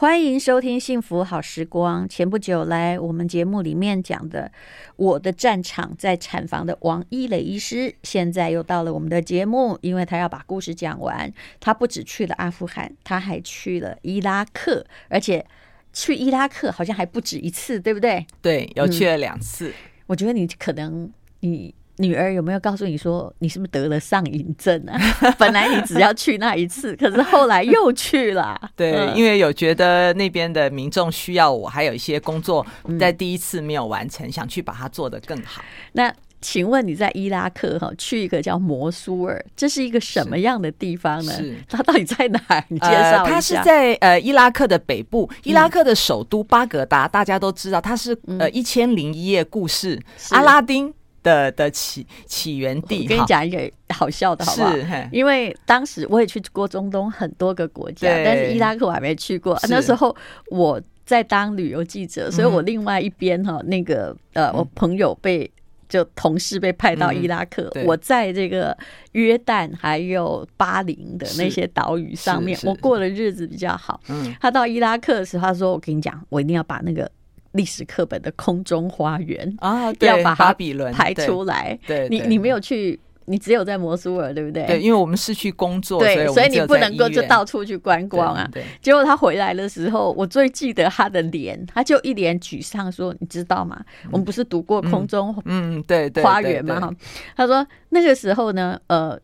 [0.00, 2.04] 欢迎收听《幸福好时光》。
[2.08, 4.50] 前不久来我们节目里面讲的
[4.96, 11.30] 我的战场在产房的王一磊医师，现在又到了我们的节目，因为他要把故事讲完。
[11.60, 15.44] 他不止去了阿富汗，他还去了伊拉克，而且
[15.92, 18.26] 去伊拉克好像还不止一次，对不对？
[18.40, 19.68] 对，有去了两次。
[19.68, 19.74] 嗯，
[20.06, 21.74] 我觉得你可能你。
[22.00, 24.98] 女儿有没有告诉你说，你是不是得了上瘾症啊？
[25.38, 28.58] 本来你只要去那一次， 可是后来又去了。
[28.74, 32.66] 对，因为有觉得那边的民众需要我，还有一些工作
[32.98, 35.62] 在第一次没有完成，嗯、想去把它做得更好。
[35.92, 36.10] 那
[36.40, 41.32] 请问你在伊拉克哈去一个叫摩苏尔，这是一个什么样的地方呢？
[41.34, 42.64] 是它到底在哪儿？
[42.68, 43.22] 你介绍一下。
[43.22, 50.94] 呃、它是在呃伊拉克的北部，伊拉克的首都巴格达，大家都知道，它是呃一千零一夜故事，阿拉丁。
[51.22, 54.74] 的的起起源地，我跟你讲一个好笑的，好不好？
[55.12, 59.58] 因为当时我也去过中东很多个国家，但是伊拉克我还没去过。
[59.68, 60.14] 那时候
[60.50, 65.50] 我在当旅游记者，所以我另外一边哈，那个呃，我朋友被
[65.88, 68.76] 就同事被派到伊拉克，我在这个
[69.12, 74.00] 约旦还有巴林的那些岛屿上面，我过的日子比较好。
[74.08, 74.34] 嗯。
[74.40, 77.10] 他到伊拉克的时候，他说：“我跟你讲，我一定要把那个。”
[77.52, 81.78] 历史课本的空中花园啊，要把巴比伦排出来。
[81.86, 84.64] 对，你你没有去，你只有在摩苏尔，对不对？
[84.66, 88.48] 对，因为我们是去工作，对，所以你不能够就到处去观光啊。
[88.52, 93.84] 对，结果他回来的时候，我最记得他的脸，他就一脸沮丧说：“你知道吗？
[94.12, 96.94] 我们不是读过空中嗯对花园吗？”哈，
[97.36, 99.18] 他说那个时候呢，呃。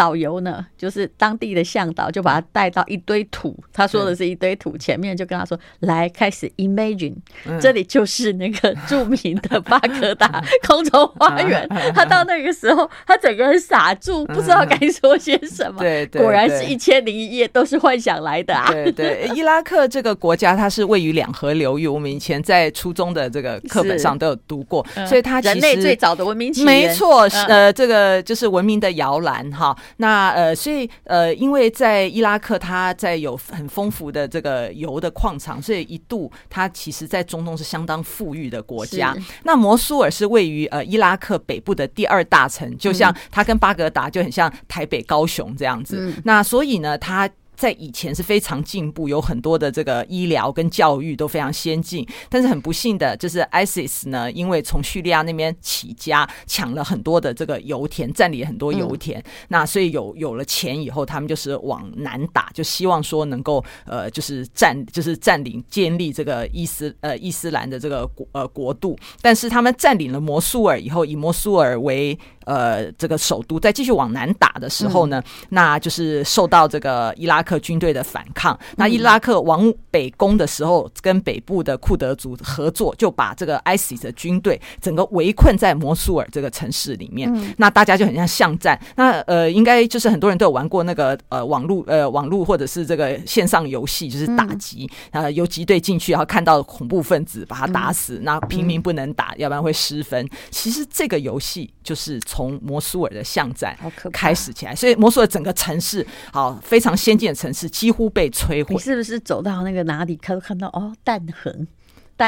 [0.00, 3.54] 导游呢，就是当地的向导，就把他带到一堆土。
[3.70, 7.14] 他说的是一堆土，前面就跟他说：“来， 开始 imagine，
[7.60, 11.68] 这里就是那个著名的巴格达空中花园。
[11.94, 15.80] ”他到那个时候，他整个人傻住，不知道该说些什么。
[15.84, 18.72] 对，果然是一千零一夜都是幻想来的啊！
[18.72, 21.86] 对对，伊拉克这个国家，它是位于两河流域。
[21.86, 29.76] 我们以前在初中的这个课本上都有读过，所以它人类最早的文明起源，没错，呃，这个就是文明的摇篮哈。
[29.98, 39.16] 那呃，所以呃，因为在伊拉克，它在有很丰富的这个油的矿场，所以一度它其实，在中东是相当富裕的国家。
[39.44, 45.96] 那摩苏尔是位于呃伊拉克北部的第二大城，就像它跟巴格达就很像台北、高雄这样子。
[45.98, 47.28] 嗯、那所以呢，它。
[47.60, 78.54] 在以前是非常进步，有很多的这个医疗跟教育都非常先进，但是很不幸的就是 ISIS 呢，因为从叙利亚那边起家，抢了很多的这个油田，占领很多油田，嗯、那所以有有了钱以后，他们就是往南打，就希望说能够呃，就是占就是占领建立这个伊斯呃伊斯兰的这个国呃国度，但是他们占领了摩苏尔以后，以摩苏尔为呃，这个首都再继续往南打的时候呢，嗯、那就是受到这个伊拉克军队的反抗。
[78.54, 87.30] 嗯、那伊拉克往北攻的时候，跟北部的库德族合作，就把这个 ISIS 的军队整个围困在摩苏尔这个城市里面。
[87.34, 88.80] 嗯、那大家就很像巷战。
[88.96, 100.28] 那呃，应该就是很多人都有玩过那个呃网络呃网络或者是这个线上游戏，就是打击啊，游击队进去，然后看到恐怖分子把他打死，嗯、那平民不能打，要不然会失分。
[100.50, 103.76] 其实这个游戏就是从从摩苏尔的巷战
[104.12, 108.74] 开始起来，所以摩苏尔整个城市，好非常先进的城市，几乎被摧毁。
[108.74, 111.66] 你是不是走到那个哪里，看看到哦弹痕？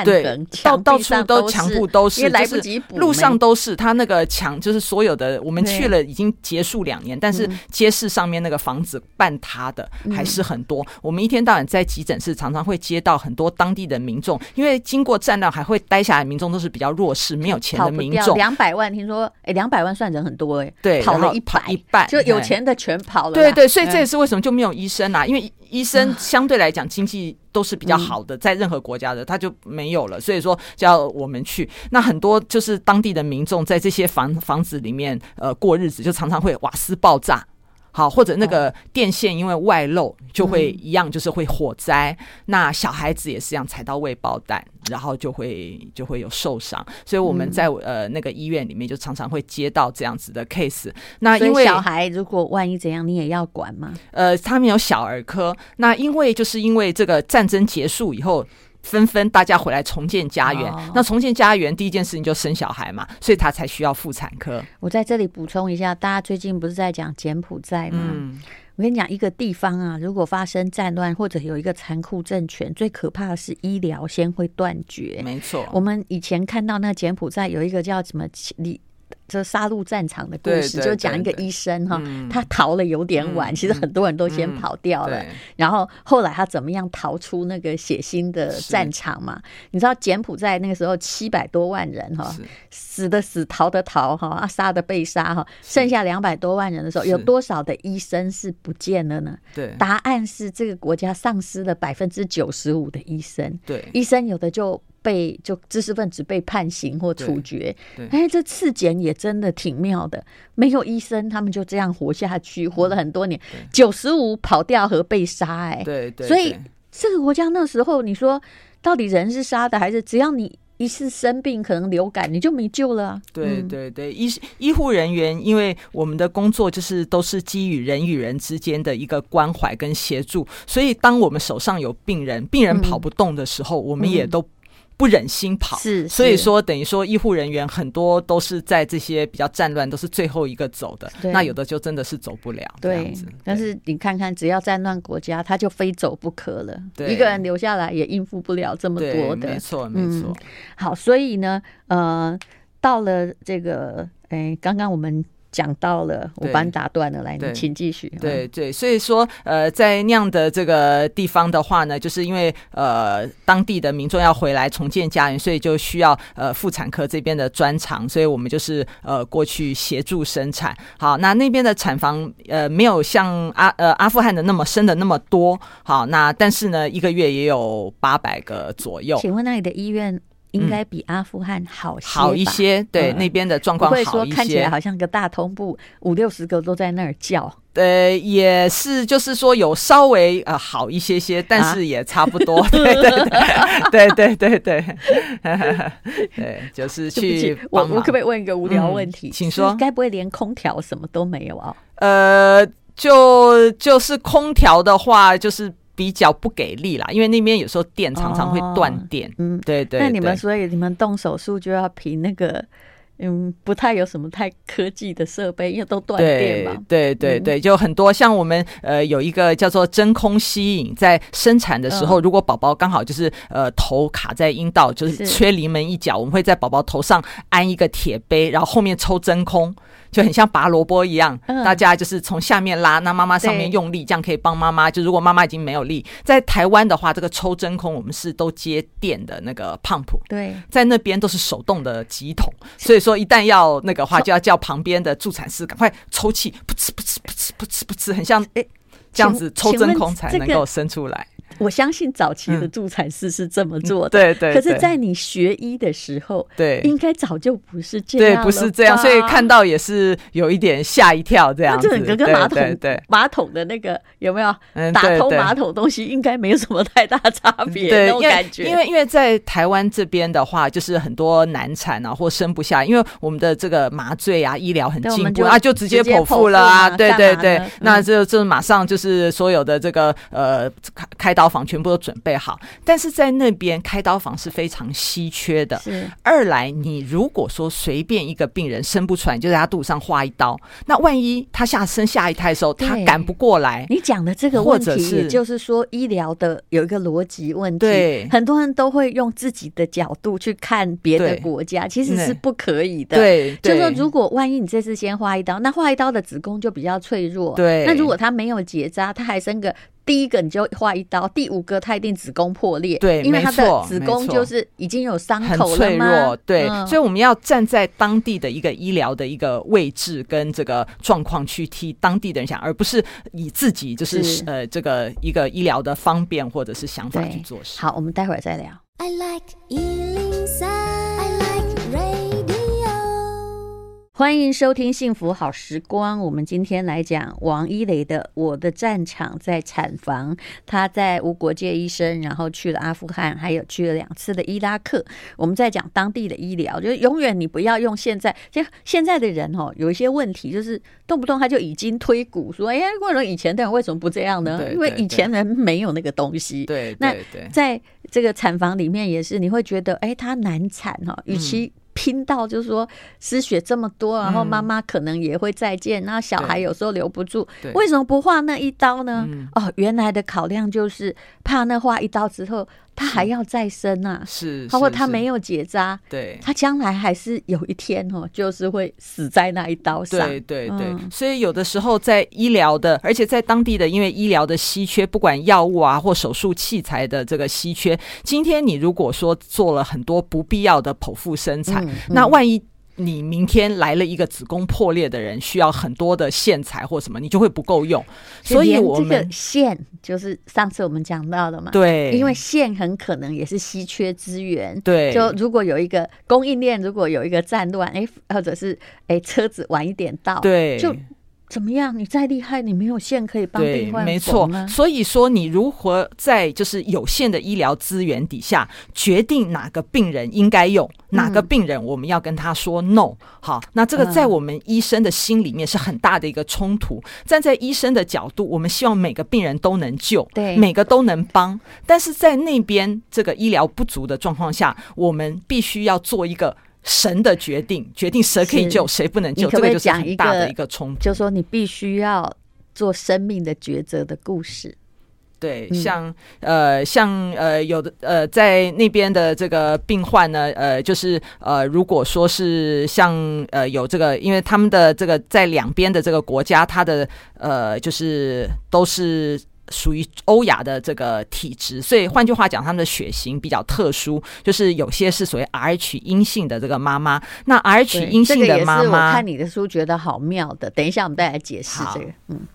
[0.05, 0.23] 对，
[0.63, 3.77] 到到处都墙布都是，来不及补路上都是。
[3.77, 10.87] 他那个墙就是所有的，我们去了已经结束两年，但是街市上面那个房子半塌的还是很多。
[11.03, 18.37] 我们一天到晚在急诊室，常常会接到很多当地的民众，因为经过战乱还会待下来，民众都是比较弱势、没有钱的民众。
[18.37, 23.35] 两百万，听说哎，两百万算人很多哎，对，跑了一百一半，就有钱的全跑了。
[23.35, 25.53] 对对，所以这也是为什么就没有医生啊，因为。
[25.72, 31.69] 医生相对来讲经济都是比较好的，在任何国家的他就没有了，所以说叫我们去。
[31.91, 37.43] 那很多就是当地的民众在这些房房子里面呃过日子，就常常会瓦斯爆炸。
[37.93, 42.11] 好，或者那个电线因为外漏，就会一样，就是会火灾。
[42.19, 46.85] 嗯、那小孩子也是一样，踩到未爆弹，然后就会就会有受伤。
[47.05, 50.91] 所以我们在呃那个医院里面，就常常会接到这样子的 case。
[51.21, 53.93] 那因为小孩如果万一怎样，你也要管吗？
[54.11, 55.55] 呃，他们有小儿科。
[55.77, 58.47] 那因为就是因为这个战争结束以后。
[58.82, 64.62] 纷纷大家回来重建家园，哦、那重建家园第一件事情就生小孩嘛，所以他才需要妇产科。
[64.81, 68.11] 我在这里补充一下，大家最近不是在讲柬埔寨吗？
[68.12, 68.40] 嗯、
[68.76, 75.23] 我跟你讲，一个地方啊，如果发生战乱或者有一个残酷政权，最可怕的是医疗先会断绝。
[75.25, 78.26] 没错，我们以前看到那柬埔寨有一个叫什么
[78.56, 78.81] 李。
[79.29, 85.25] 这杀戮战场的故事，就讲一个医生哈，他逃了有点晚，其实很多人都先跑掉了，
[85.57, 89.41] 然后后来他怎么样逃出那个血腥的战场嘛？
[89.71, 92.35] 你知道柬埔寨那个时候七百多万人哈，
[92.71, 99.39] 死的死，逃的逃哈，啊杀的被杀哈，剩下两百多万人的时候，有多少的医生是不见了呢？
[99.55, 103.59] 对，答案是这个国家丧失了百分之九十五的医生。
[103.65, 104.83] 对，医生有的就。
[105.02, 107.75] 被就知识分子被判刑或处决，
[108.10, 113.38] 哎，这次检也真的挺妙的，没有医生，他们就这样活下去，活了很多年，
[113.72, 116.54] 九十五跑掉和被杀，哎，对对，所以
[116.90, 118.40] 这个国家那时候，你说
[118.81, 123.20] 到底人是杀的，还是只要你一次生病，可能流感你就没救了？
[123.32, 124.28] 对对对，医
[124.58, 134.44] 医护人员，因为我们的工作就是都是基于人与人之间的一个关怀跟协助，所以当我们手上有病人，病人跑不动的时候，我们也都。
[135.02, 141.10] 不忍心跑，是，所以说等于说医护人员很多都是在这些比较战乱，都是最后一个走的。
[141.32, 142.64] 那有的就真的是走不了。
[142.81, 143.12] 对，
[143.43, 146.81] 但是你看看，只要战乱国家，他就非走不可了。
[147.08, 149.49] 一个人留下来也应付不了这么多的。
[149.49, 150.32] 没错，没错。
[150.76, 152.38] 好，所以呢，呃，
[152.81, 155.25] 到了这个，哎，刚刚我们。
[155.52, 158.08] 讲到了，我把你打断了，来，你请继续。
[158.20, 170.75] 对对，所以说，呃，在那样的这个地方的话呢，就是因为呃当地的民众要回来重建家园，所以就需要呃妇产科这边的专长，所以我们就是呃过去协助生产。
[170.99, 179.19] 好，那那边的产房呃没有像阿呃阿富汗的那么生的那么多，好，那但是呢，一个月也有八百个左右。
[179.20, 180.19] 请问那里的医院？
[180.52, 184.10] 应该比阿富汗好些好一些，对那边的状况好一些。
[184.10, 187.52] 不会说看起来好像个大通铺，五六十个都在那儿叫。
[187.75, 192.62] 对，也是，就是说有稍微呃好一些些，但是也差不多。
[192.69, 193.10] 对对
[193.90, 194.96] 对对对对
[196.37, 197.58] 对，就是去。
[197.70, 199.31] 我我可不可以问一个无聊问题？
[199.31, 199.75] 请说。
[199.78, 201.75] 该不会连空调什么都没有啊？
[201.96, 205.72] 呃，就就是空调的话，就是。
[205.94, 209.29] 比较不给力啦，因为那边有时候电常常会断电。
[209.31, 210.00] 哦、嗯，对，对对。
[210.00, 212.65] 那你们所以你们动手术就要凭那个，
[213.19, 216.73] 嗯，不太有什么太科技的设备，因为都断电嘛。
[216.89, 229.75] 对对对对，就很多像我们呃有一个叫做真空吸引，在生产的时候，嗯、如果宝宝刚好就是呃头卡在阴道，就是缺临门一脚，我们会在宝宝头上安一个铁杯，然后后面抽真空。
[230.12, 234.91] 就很像拔萝卜一样，大家就是从下面拉，那妈妈上面用力，这样可以帮妈妈。
[234.91, 248.69] 就如果妈妈已经没有力，在台湾的话，这个抽真空我们是都接电的那个 pump，对，在那边都是手动的机桶，所以说一旦要那个话，就要叫旁边的助产士赶快抽气，噗呲噗呲噗呲噗呲噗呲，很像诶
[249.14, 251.26] 这样子抽真空才能够生出来。
[251.58, 254.54] 我相信早期的助产士是这么做的，对对。
[254.54, 261.88] 可是，在你学医的时候，对，应该早就不是这样，对，不是这样，所以看到也是有一点吓一跳，这样子。
[261.88, 264.54] 整个跟马桶，对马桶的那个有没有？
[264.93, 268.64] 打通马桶东西，应该没有什么太大差别，那种感觉。
[268.64, 285.77] 因为因为在台湾这边的话，就是很多难产啊，或生不下，因为我们的这个麻醉啊，医疗很进步啊，就直接剖腹了啊，对对对，那这这马上就是所有的这个呃开开刀房全部都准备好，但是在那边开刀房是非常稀缺的。
[285.81, 290.56] 是二来，你如果说随便一个病人生不出来，就在他肚子上划一刀，
[290.87, 293.85] 那万一他下生下一胎的时候，他赶不过来。
[293.91, 297.81] 你讲的这个问题，也就是说医疗的有一个逻辑问题。
[297.81, 303.16] 对，很多人都会用自己的角度去看别的国家，其实是不可以的。
[303.16, 307.57] 对，就是说如果万一你这次先划一刀，那划一刀的子宫就比较脆弱。
[307.57, 309.75] 对，那如果他没有结扎，他还生个。
[310.04, 327.80] 第一个你就划一刀，第五个他一定子宫破裂，对，因为他的子宫就是已经有伤口了，很脆弱，对，嗯、所以我们要站在当地的一个医疗的一个位置跟这个状况去替当地的人想，而不是以自己就是，是呃这个一个医疗的方便或者是想法去做事。
[327.80, 328.71] 好，我们待会儿再聊。
[328.99, 329.56] I like
[334.23, 336.21] 欢迎收听《幸福好时光》。
[336.23, 340.37] 我们今天来讲王一蕾的《我的战场在产房》。
[340.64, 345.05] 他在无国界医生，然后去了阿富汗，还有去了两次的伊拉克。
[345.37, 356.64] 我们在讲当地的医疗，就是永远你不要用现在，就现在的人哦，有一些问题，就是动不动他就已经推骨说：“哎呀，为什么以前的人为什么不这样呢？”因为以前人没有那个东西。
[356.64, 357.12] 对，那
[357.50, 361.73] 在这个产房里面也是，你会觉得哎，他难产哈，与其。
[361.94, 362.88] 拼到就是说
[363.20, 369.26] 失血这么多，然后妈妈可能也会再见，那、嗯、小孩有时候留不住，为什么不画那一刀呢？
[369.30, 380.28] 嗯、哦，原来的考量就是怕那画一刀之后他还要再生啊，是，包括他没有结扎，对，他将来还是有一天哦，就是会死在那一刀上。
[380.28, 392.62] 对对对，嗯、所以有的时候在医疗的，而且在当地的，因为医疗的稀缺，不管药物啊或手术器材的这个稀缺，今天你如果说做了很多不必要的剖腹生产，嗯嗯、那万一。
[392.96, 398.04] 你明天来了一个子宫破裂的人，需要很多的线材或什么，你就会不够用。
[398.42, 401.70] 所以我们这个线就是上次我们讲到的嘛。
[401.70, 404.80] 对，因为线很可能也是稀缺资源。
[404.82, 410.94] 对，就如果有一个供应链，如果有一个战乱，哎，或者是哎车子晚一点到，对，就。
[411.52, 411.94] 怎么样？
[411.99, 414.06] 你再厉害，你没有线可以帮病患。
[414.06, 414.49] 对，没错。
[414.66, 423.14] 所以说，你如何在就是有限的医疗资源底下，决定哪个病人应该用，嗯、哪个病人我们要跟他说 no？
[423.40, 426.94] 好，那这个在我们医生的心里面是很大的一个冲突。
[427.04, 431.61] 嗯、站在医生的角度，我们希望每个病人都能救，对，每个都能帮。
[431.85, 436.56] 但是在那边这个医疗不足的状况下，我们必须要做一个。
[436.83, 441.01] 神的决定，决定谁可以救，谁不能救，可可这个就是很大的一个冲突。
[441.01, 442.31] 就是说，你必须要
[442.75, 444.77] 做生命的抉择的故事。
[445.39, 453.12] 对，像呃，像呃，有的呃，在那边的这个病患呢，呃，就是呃，如果说是像
[453.51, 457.09] 呃，有这个，因为他们的这个在两边的这个国家，他的
[457.39, 459.41] 呃，就是都是。
[459.73, 467.21] 属于欧亚的这个体质，所以换句话讲，他们的血型比较特殊，就是有些是所谓 Rh 阴性的这个妈妈。
[467.47, 470.71] 那 Rh 阴性的妈妈，这个、我看你的书觉得好妙的。
[470.71, 472.07] 等一下，我们再来解释这个。
[472.29, 472.47] 嗯，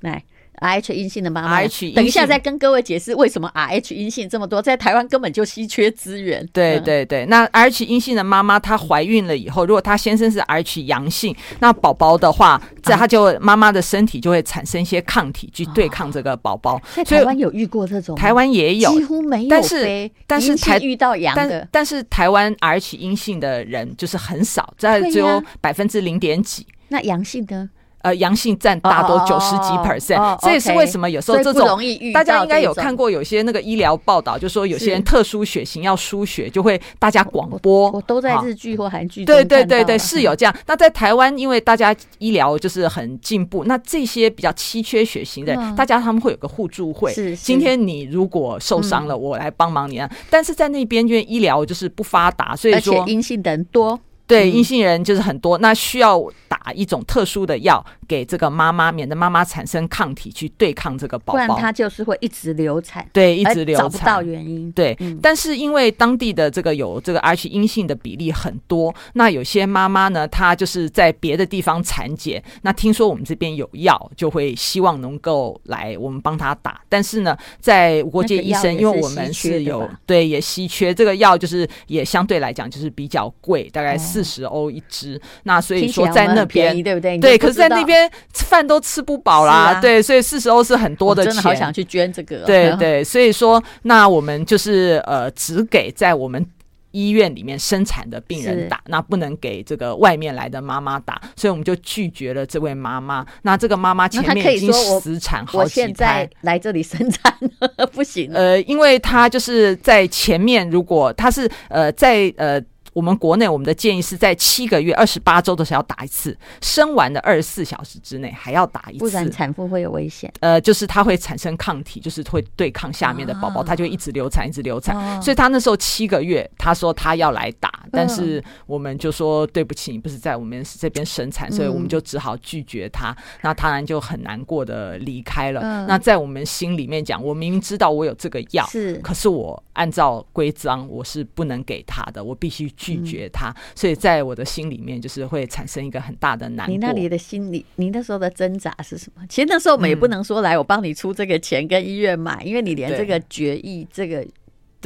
[0.00, 0.22] 来。
[0.60, 1.60] R H 阴性的妈妈，
[1.94, 6.46] 等一下再跟各位解释为什么 R H 阴性这么多，在台湾根本就稀缺资源。
[6.52, 16.80] 对对对，那 R H 阴性的妈妈她怀孕了以后，如果她先生是 R H 阳性，那宝宝的话，这她就妈妈的身体就会产生一些抗体去对抗这个宝宝。
[16.94, 18.16] 在台湾有遇过这种？
[18.16, 19.50] 台湾也有，几乎没有。
[19.50, 26.66] 但是但是台遇到阳的，但，但是台湾 R H 阴性的人就是很少，在只有百分之零点几。
[26.88, 27.68] 那阳性的？
[28.06, 31.76] 呃，阳性占大多九十几 percent，这也是为什么有时候这种
[32.14, 37.90] 大家应该有看过有些那个医疗报道，就说有些人特殊血型要输血，就会大家广播。
[37.90, 39.24] 我都在日剧或韩剧。
[39.24, 40.54] 对对对对，是有这样。
[40.66, 47.12] 那在台湾，因为大家医疗就是很进步，那这些比较稀缺血型的，大家他们会有个互助会。
[47.12, 50.08] 是，今天你如果受伤了，我来帮忙你啊。
[50.30, 53.98] 但是在那边，因为医疗就是不发达，所以说阴性的人多。
[54.26, 63.08] 对，阴性人就是很多，那需要打一种特殊的药给这个妈妈，免得妈妈产生抗体去对抗这个宝宝，不然她就是会一直流产。
[63.12, 64.72] 对，一直流产，找不到原因。
[64.72, 76.80] 对，嗯、但是因为当地的这个有这个 Rh 阴性的比例很多，那有些妈妈呢，她就是在别的地方产检，那听说我们这边有药，就会希望能够来我们帮她打。
[76.88, 84.16] 但是呢，在无国界医生，因为我们是有对也稀缺这个药，就是也相对来讲就是比较贵，大概是。
[84.16, 87.18] 四十欧一支，那所以说在那边对不对？
[87.18, 87.95] 对，可是在那边
[88.32, 91.32] 饭都吃不饱啦，啊、对，所以是时候是很多的钱。
[91.32, 96.44] 真的好想去捐这个，对对，所以说那我们就是呃，只给在我们
[96.92, 103.26] 医院里面生产的病人打，那不能给这个外面来的妈妈打，所以我们就拒绝了这位妈妈。
[103.42, 107.34] 那这个妈妈前面已经死产好几胎，我现在来这里生产
[107.92, 108.30] 不行。
[108.32, 112.62] 呃，因为她就是在前面，如果她是呃在呃。
[112.96, 120.32] 我们国内我们的建议是在七个月二十八周的时候要打一次，生完的二十四小时之内还要打一次，不然产妇会有危险。
[120.40, 125.20] 呃，就是它会产生抗体，就是会对抗下面的宝宝，它就一直流产，一直流产。
[125.20, 133.14] 所以他那时候七个月，他说他要来打，但是我们就说对不起，你不是在我们这边生产，所以我们就只好拒绝他。
[133.42, 135.60] 那当然就很难过的离开了。
[135.86, 142.72] 那在我们心里面讲，我明明知道我有这个药，是，可是我按照规章我是不能给他的，我必须。
[142.86, 146.70] 拒绝他，所以在我的心里面就是会产生一个很大的难。
[146.70, 149.22] 你那里的心理，你那时候的挣扎是什么？
[149.28, 154.26] 其实那时候我们也不能说来，我帮你出这个钱跟医院买，因为你连这个决议这个。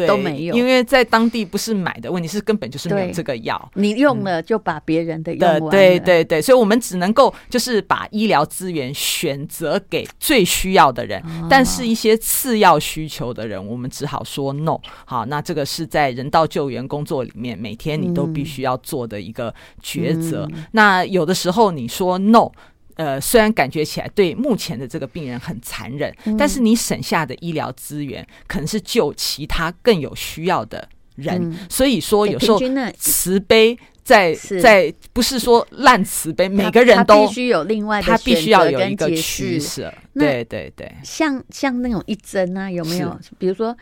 [0.06, 3.70] 都没有，因为在当地不是买的问题，是根本就是没有这个药。
[3.74, 5.68] 你用了就把别人的用完了。
[5.68, 14.78] 嗯、对对对，所以我们只能够就是把医疗资源选择给最需要的人，哦、但是一些次要需求的人，我们只好说 no。
[15.04, 20.48] 好，那这个是在人道救援工作里面，每天你都必须要做的一个抉择。
[20.52, 22.50] 嗯、那有的时候你说 no。
[23.00, 31.50] 呃，虽然感觉起来对目前的这个病人很残忍，嗯、但是你省下的医疗资源可能是救其他更有需要的人。
[31.50, 32.60] 嗯、所以说，有时候
[32.98, 39.90] 慈悲在在不是说烂慈悲，每个人都必须有另外的，他必须要有一个取舍。
[40.12, 43.18] 对对对，像像那种一针啊，有没有？
[43.38, 43.74] 比如说。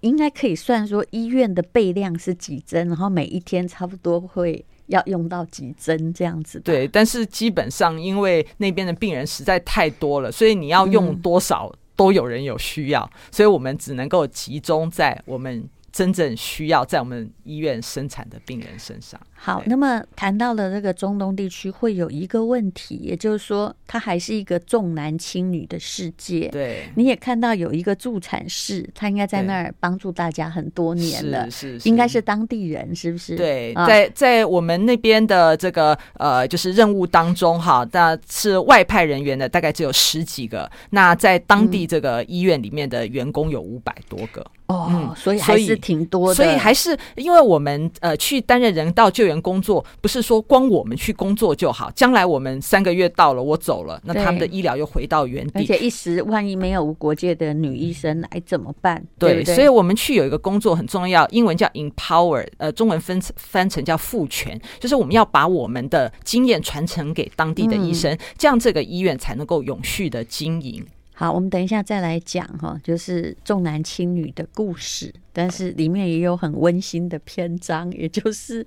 [0.00, 6.60] 应该可以算说医院的备量是几针，然后每一天差不多会要用到几针这样子。
[6.60, 19.18] 对，但是基本上因为那边的病人实在太多了，所以你要用多少都有人有需要，嗯、所以我们只能够集中在我们真正需要在我们医院生产的病人身上。
[19.38, 26.48] 好，那么谈到了这个中东地区，会有一个问题，也就是说，它还是一个重男轻女的世界。
[26.48, 33.36] 对，你也看到有一个助产士，他应该在那儿帮助大家很多年了，是是，是，应该是当地人，是不是？
[33.36, 40.68] 对，在在我们那边的这个呃，就是任务当中，哈，那是外派人员的，大概只有十几个。
[40.90, 44.44] 那在当地这个医院里面的员工有五百多个。
[44.66, 46.34] 哦、嗯，所以还是挺多的。
[46.34, 51.90] 所以，所以还是因为我们呃去担任人道救援工作，不是说光我们去工作就好。
[51.90, 55.60] 将来我们三个月到了，我走了，那他们的医疗又回到原地。
[55.60, 59.04] 而且一时万一没有无国界的女医生来怎么办？
[59.18, 70.84] 对，对，对，所以我们去有一个工作很重要，英文叫 empower，呃，中文分翻成叫赋权，就是我们要把我们的经验传承给当地的医生，嗯、这样这个医院才能够永续的经营。
[71.18, 78.66] 好，我们等一下再来讲哈，就是重男轻女的故事，但是里面也有很温馨的篇章，也就是，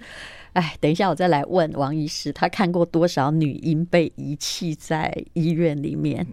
[0.53, 6.25] 哎，等一下我再来问王医师，他看过多少女婴被遗弃在医院里面？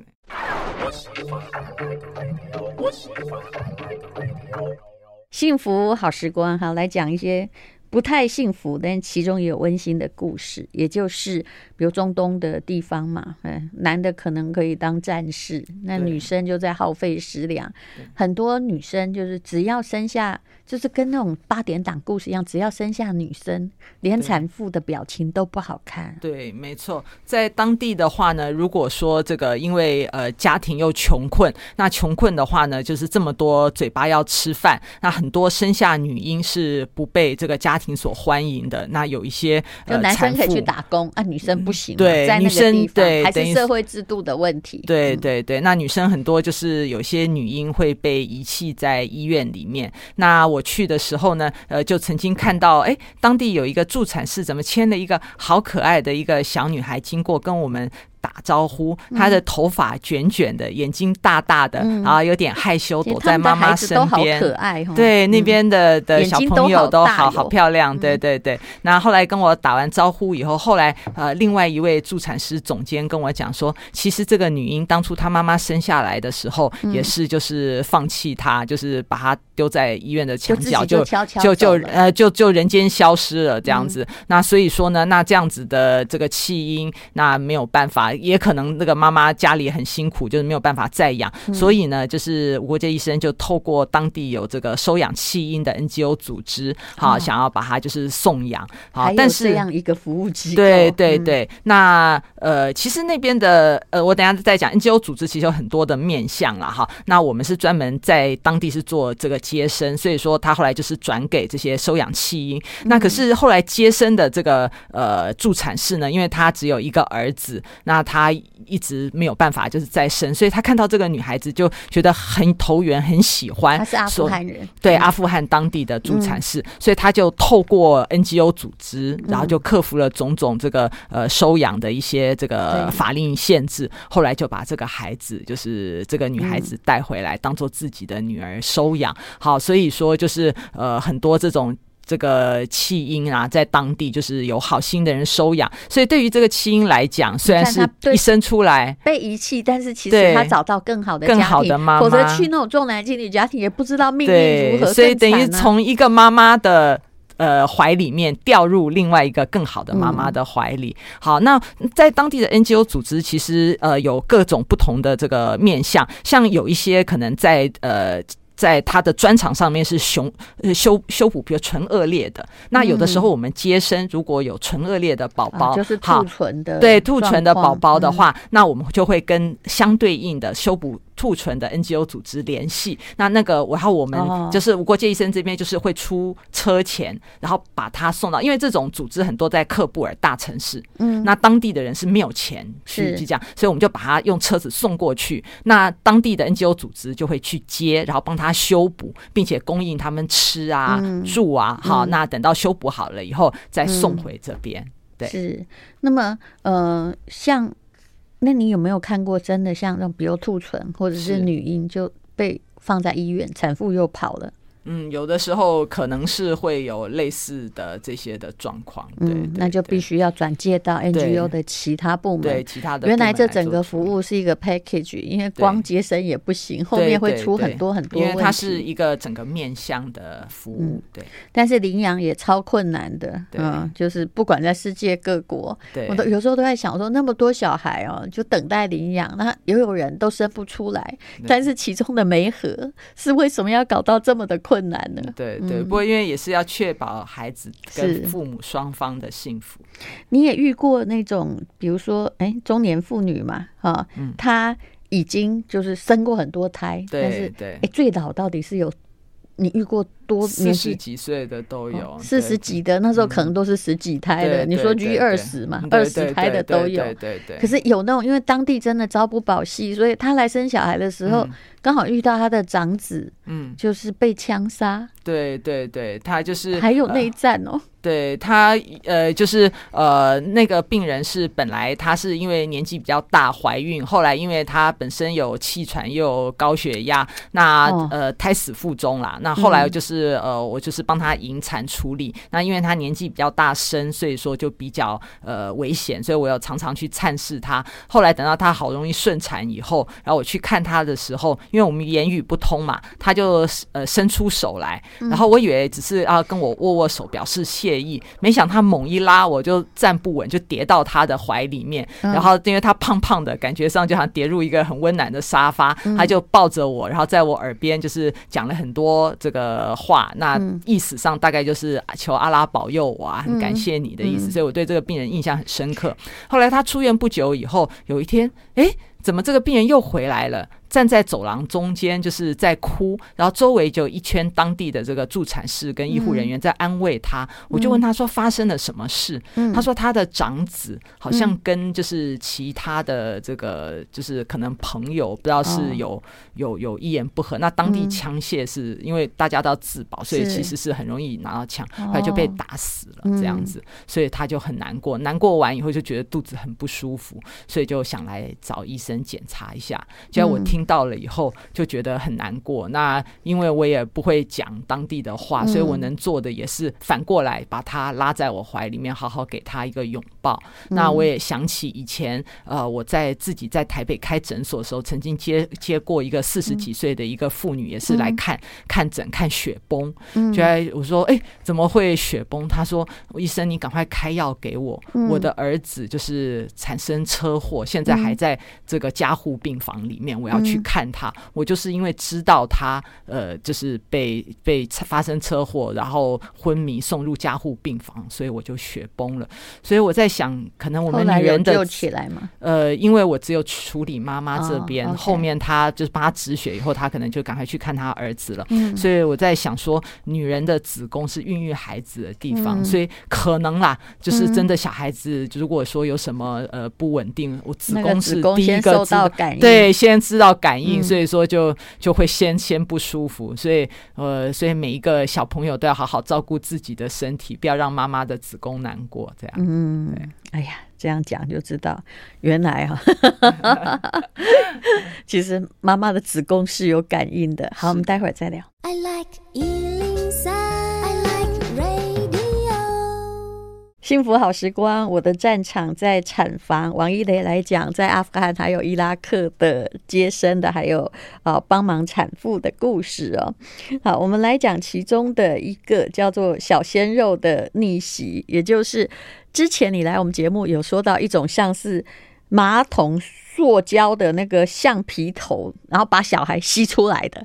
[5.31, 7.49] 幸福好时光，好，来讲一些。
[7.91, 11.41] 不太幸福，但其中也有温馨的故事，也就是
[11.77, 17.73] 比如中东的地方嘛，嗯，男的可能可以当战士，那女生就在耗费食粮，
[18.15, 20.41] 很多女生就是只要生下。
[20.67, 26.17] 就是跟那种八点档故事一样，只要生下女生，连产妇的表情都不好看。
[26.21, 38.85] 对，没错，在当地的话呢，如果说这个因为呃家庭又穷困，那穷困的话呢，就是这么多嘴巴要吃饭，那很多生下女婴是不被这个家庭所欢迎的。
[38.89, 41.97] 那有一些就男生可以去打工啊，女生不行。
[41.97, 44.83] 对，在那个地方女生对，还是社会制度的问题。
[44.85, 49.93] 对对对，那女生很多就是有些女婴会被遗弃在医院里面。
[50.17, 50.57] 那我。
[50.57, 57.91] 我去的时候呢，呃，就曾经看到，哎，当地有一个助产士，怎么牵了一个好可爱的一个小女孩经过，跟我们。
[58.27, 64.41] 打招呼，她的头发卷卷的，眼睛大大的，然后有点害羞，躲在妈妈身边。
[64.41, 67.97] 可爱，对，那边的的小朋友都好好漂亮。
[67.97, 68.59] 对对对。
[68.83, 84.05] 那后来跟我打完招呼以后，后来呃，另外一位助产师总监跟我讲说，其实这个女婴当初她妈妈生下来的时候，也是就是放弃她，就是把她丢在医院的墙角，就就就呃就就人间消失了这样子。
[84.27, 88.13] 那所以说呢，那这样子的这个弃婴，那没有办法。
[88.19, 106.89] 也可能那个妈妈家里很辛苦，就是没有办法再养，嗯、所以呢，就是吴国杰医生就透过当地有这个收养弃婴的 NGO 组织，好、哦、想要把他就是送养，好，但是这样一个服务机构，对对对，嗯、那呃，其实那边的呃，我等一下再讲 NGO 组织，其实有很多的面向了哈。
[107.07, 112.59] 那我们是专门在当地是做这个接生，所以说他后来就是转给这些收养弃婴。
[112.83, 118.33] 嗯、那可是后来接生的这个呃助产士呢，因为他只有一个儿子，那他
[118.65, 123.77] 一直没有办法，就是再生，所以他看到这个女孩子就觉得很投缘，很喜欢。
[123.77, 139.15] 他是阿富汗人，对，阿富汗当地的助产士，嗯、所以他就透过 NGO 组织，然后就克服了种种这个呃收养的一些这个法令限制，后来就把这个孩子，就是这个女孩子带回来，当做自己的女儿收养。
[139.39, 141.77] 好，所以说就是呃很多这种。
[142.07, 154.93] 这个弃婴啊，在当地就是有好心的人收养，所以对于这个弃婴来讲，虽然是一生出来被遗弃，但是其实他找到更好的更好的妈妈，否则去那种重男轻女家庭，也不知道命运如何，啊。
[154.93, 157.01] 所以等于从一个妈妈的
[157.39, 160.97] 呃怀里面掉入另外一个更好的妈妈的怀里。
[160.97, 161.61] 嗯、好，那
[161.93, 168.23] 在当地的 NGO 组织，其实呃有各种不同的这个面向，像有一些可能在呃。
[168.57, 170.33] 在他的专场上面是修
[170.75, 172.47] 修修补，比如唇腭裂的。
[172.71, 180.99] 那有的时候我们接生，如果有唇腭裂的宝宝，嗯，就是兔唇的，对兔唇的宝宝的话，嗯，那我们就会跟相对应的修补。
[181.17, 204.87] 兔唇的 NGO 组织联系，那那个，然后我们就是无国界医生这边就是会出车钱，然后把他送到，因为这种组织很多在克布尔大城市，嗯，那当地的人是没有钱去去这样，所以我们就把他用车子送过去，那当地的 NGO 组织就会去接，然后帮他修补，并且供应他们吃啊、住啊，好，那等到修补好了以后再送回这边。
[205.17, 205.67] 对，是。
[206.01, 207.73] 那么，呃，像。
[208.41, 214.53] 那你有没有看过真的像那种，比如兔唇或者是女婴就被放在医院，产妇又跑了？
[214.87, 223.09] 嗯，有的时候可能是会有类似的这些的状况，对，嗯，那就必须要转介到 NGO 的其他部门，对，对其他的。
[223.09, 228.33] 原来这整个服务是一个 package，因为光节省也不行，后面会出很多很多问题。
[228.33, 231.25] 因为它是一个整个面向的服务，嗯、对。
[231.53, 244.76] 但是领养也超困难的，嗯，就是不管在世界各国，对，我都有时候都在想说，那么多小孩哦，就等待领养，那也有人都生不出来，但是其中的媒合是为什么要搞到这么的困难？
[244.77, 249.81] 困难的，对对，不过因为也是要确保孩子跟父母双方的幸福。
[250.29, 254.77] 你也遇过那种，比如说，哎，中年妇女嘛，哈，她
[255.09, 258.93] 已经就是生过很多胎，但是，哎，最早到底是有？
[259.59, 264.67] 你遇过多四十几岁的都有，哦、四十几的那时候可能都是十几胎的。
[264.67, 267.03] 你说 G 二十嘛，二十胎的都有。
[267.03, 271.47] 对对，对，可是有那种，因为当地真的招不保夕，所以他来生小孩的时候，
[271.81, 275.09] 刚、嗯、好遇到他的长子，嗯，就是被枪杀。
[275.25, 277.73] 对对对，他就是还有内战哦。
[277.73, 289.41] 呃对他，呃，就是呃，那个病人是本来他是因为年纪比较大怀孕，后来因为他本身有气喘又有高血压，那呃胎死腹中啦。
[289.43, 292.35] 那后来就是呃，我就是帮他引产处理。
[292.51, 297.85] 那因为他年纪比较大生，所以说就比较呃危险，所以我要常常去探视他。
[298.09, 308.23] 后来等到他好容易顺产以后，然后我去看他的时候，因为我们言语不通嘛，他就呃伸出手来，然后我以为只是啊跟我握握手表示谢意。
[308.41, 312.07] 没想他猛一拉，我就站不稳，就跌到他的怀里面。
[312.21, 315.95] 然后因为他胖胖的，感觉上就好像跌入一个很温暖的沙发。
[316.17, 320.33] 他就抱着我，然后在我耳边就是讲了很多这个话。
[320.37, 324.51] 那意思上大概就是求阿拉保佑我啊，很感谢你的意思。
[324.51, 326.17] 所以我对这个病人印象很深刻。
[326.49, 328.89] 后来他出院不久以后，有一天，哎，
[329.21, 330.69] 怎么这个病人又回来了？
[330.89, 337.45] 站在走廊中间，就是在哭，然后周围就一圈当地的这个助产士跟医护人员在安慰他。
[337.45, 346.23] 嗯、我就问他说：“发生了什么事？”嗯、他说：“他的长子好像跟就是其他的这个就是可能朋友不知道是有、哦、
[346.55, 347.59] 有有一言不合。
[347.59, 353.83] 那当地枪械是因为大家都要自保，所以其实是很容易拿到枪，后来就被打死了这样子。
[354.07, 360.01] 所以他就很难过，难过完以后就觉得肚子很不舒服，所以就想来找医生检查一下。
[360.31, 360.76] 结果我听。
[360.77, 362.87] 听到了以后就觉得很难过。
[362.91, 370.63] 那因为我也不会讲当地的话，所以我能做的也是反过来把他拉在我怀里面，好好给他一个拥抱。
[370.91, 380.13] 那我也想起以前呃我在自己在台北开诊所的时候，曾经接接过一个四十几岁的一个妇女，也是来看看诊看血崩。
[380.53, 382.69] 就在我说哎怎么会血崩？
[382.69, 390.66] 他说医生你赶快开药给我，我的儿子就是产生车祸，现在还在这个加护病房里面，我要。
[390.67, 399.49] 去看他，我就是因为知道他呃，就是被被发生车祸，然后昏迷送入加护病房，所以我就血崩了。
[399.83, 402.51] 所以我在想，可能我们女人的起来吗？
[402.59, 408.67] 呃，因为我只有处理妈妈这边，哦 okay、后面他就是帮他止血以后，他可能就赶快去看他儿子了。
[408.71, 419.29] 嗯、所以我在想说，女人的子宫是孕育孩子的地方，嗯、所以可能啦，就是真的小孩子，如果说有什么呃不稳定，我子宫是第一个知道，
[419.61, 420.56] 对，先知道。
[420.57, 429.33] 感应，所以说就就会先先不舒服，所以呃，所以每一个小朋友都要好好照顾自己的身体，不要让妈妈的子宫难过。
[429.39, 430.13] 这样，嗯，
[430.51, 432.03] 哎呀，这样讲就知道，
[432.41, 432.99] 原来哈，
[435.27, 437.71] 其实妈妈的子宫是有感应的。
[437.77, 438.65] 好，我们待会儿再聊。
[438.83, 439.31] I like
[444.07, 446.95] 幸福好时光，我的战场在产房。
[446.95, 451.11] 王一雷来讲，在阿富汗还有伊拉克的接生的，还有
[451.43, 453.53] 啊帮忙产妇的故事哦。
[454.05, 459.11] 好，我们来讲其中的一个叫做小鲜肉的逆袭，也就是
[459.53, 462.05] 之前你来我们节目有说到一种像是
[462.49, 467.45] 马桶塑胶的那个橡皮头，然后把小孩吸出来的。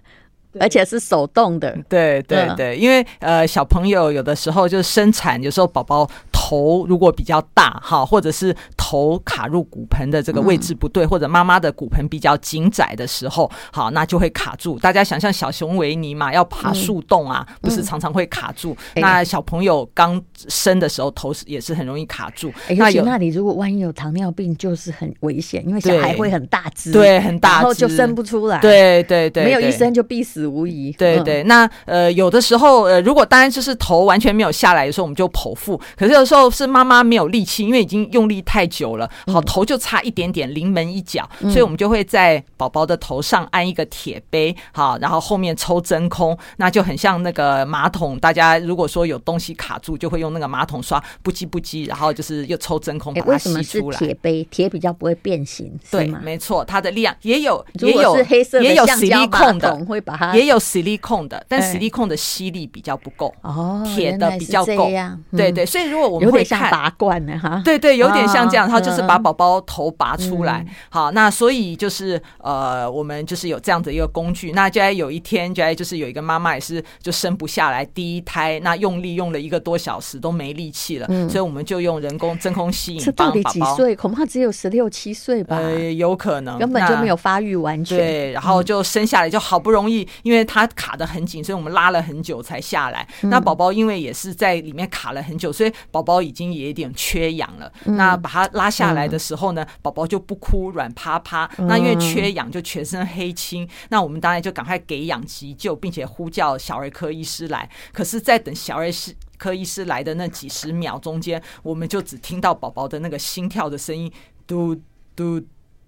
[0.60, 6.06] 而且是手动的，对对对，因为呃小朋友有的时候就是生产，有时候宝宝
[6.52, 14.78] 头如果比较大哈，或者是头卡入骨盆的这个位置不对，或者妈妈的骨盆比较紧窄的时候，好，那就会卡住。
[14.78, 18.76] 大家想象小熊维尼嘛，要爬树洞啊，不是常常会卡住？
[18.96, 22.52] 那小朋友刚生的时候头也是很容易卡住。
[22.78, 28.60] 那有那里如果万一有糖尿病，就是很危险，因为小孩会很大只，对，很大只，然后就生不出来。
[28.60, 30.42] 对对对，没有医生就必死。
[30.42, 35.80] 无疑，对对，那呃，有的时候呃，如果当然就是头完全没有下来的时候，我们就剖腹。
[35.96, 48.20] 可是有时候候是妈妈没有力气，因为已经用力太久了，好，头就差一点点，临门一脚，所以我们就会在宝宝的头上安一个铁杯，好，然后后面抽真空，那就很像那个马桶。
[48.20, 53.98] 大家如果说有东西卡住，就会用那个马桶刷，不叽不叽，然后就是又抽真空把它吸出来。
[54.00, 54.48] 铁杯？
[54.50, 64.90] 铁比较不会变形，对，没错，它的力量也有，也有 黑色也有矽利康的，会把它也有吸力控的，但吸力控的吸力比较不够，哦，铁的比较够，
[65.36, 66.72] 对对，所以如果我们会看。
[66.72, 86.58] 拔罐呢哈，对对，有点像这样，然后就是把宝宝头拔出来，好，那所以就是呃，我们就是有这样的一个工具，那就在有一天，就在就是有一个妈妈也是就生不下来第一胎，那用力用了一个多小时都没力气了，所以我们就用人工真空吸引到底几岁，恐怕只有十六七岁吧，呃，有可能。
[86.58, 87.98] 根本就没有发育完全。
[87.98, 93.08] 对，然后就生下来，就好不容易，因为它卡得很紧，所以我们拉了很久才下来。
[93.22, 97.72] 那宝宝因为也是在里面卡了很久，所以宝宝已经也有点缺氧了。
[97.84, 101.48] 那把它拉下来的时候呢，宝宝就不哭，软趴趴。
[101.60, 103.70] 那因为缺氧，就全身黑青。
[103.90, 107.70] 那我们当然就赶快给氧急救，并且呼叫小儿科医师来。
[107.94, 108.90] 可是，在等小儿
[109.38, 114.12] 科医师来的那几十秒中间，我们就只听到宝宝的那个心跳的声音，
[114.48, 114.76] 嘟
[115.16, 115.40] 嘟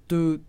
[0.07, 0.39] 嘟嘟，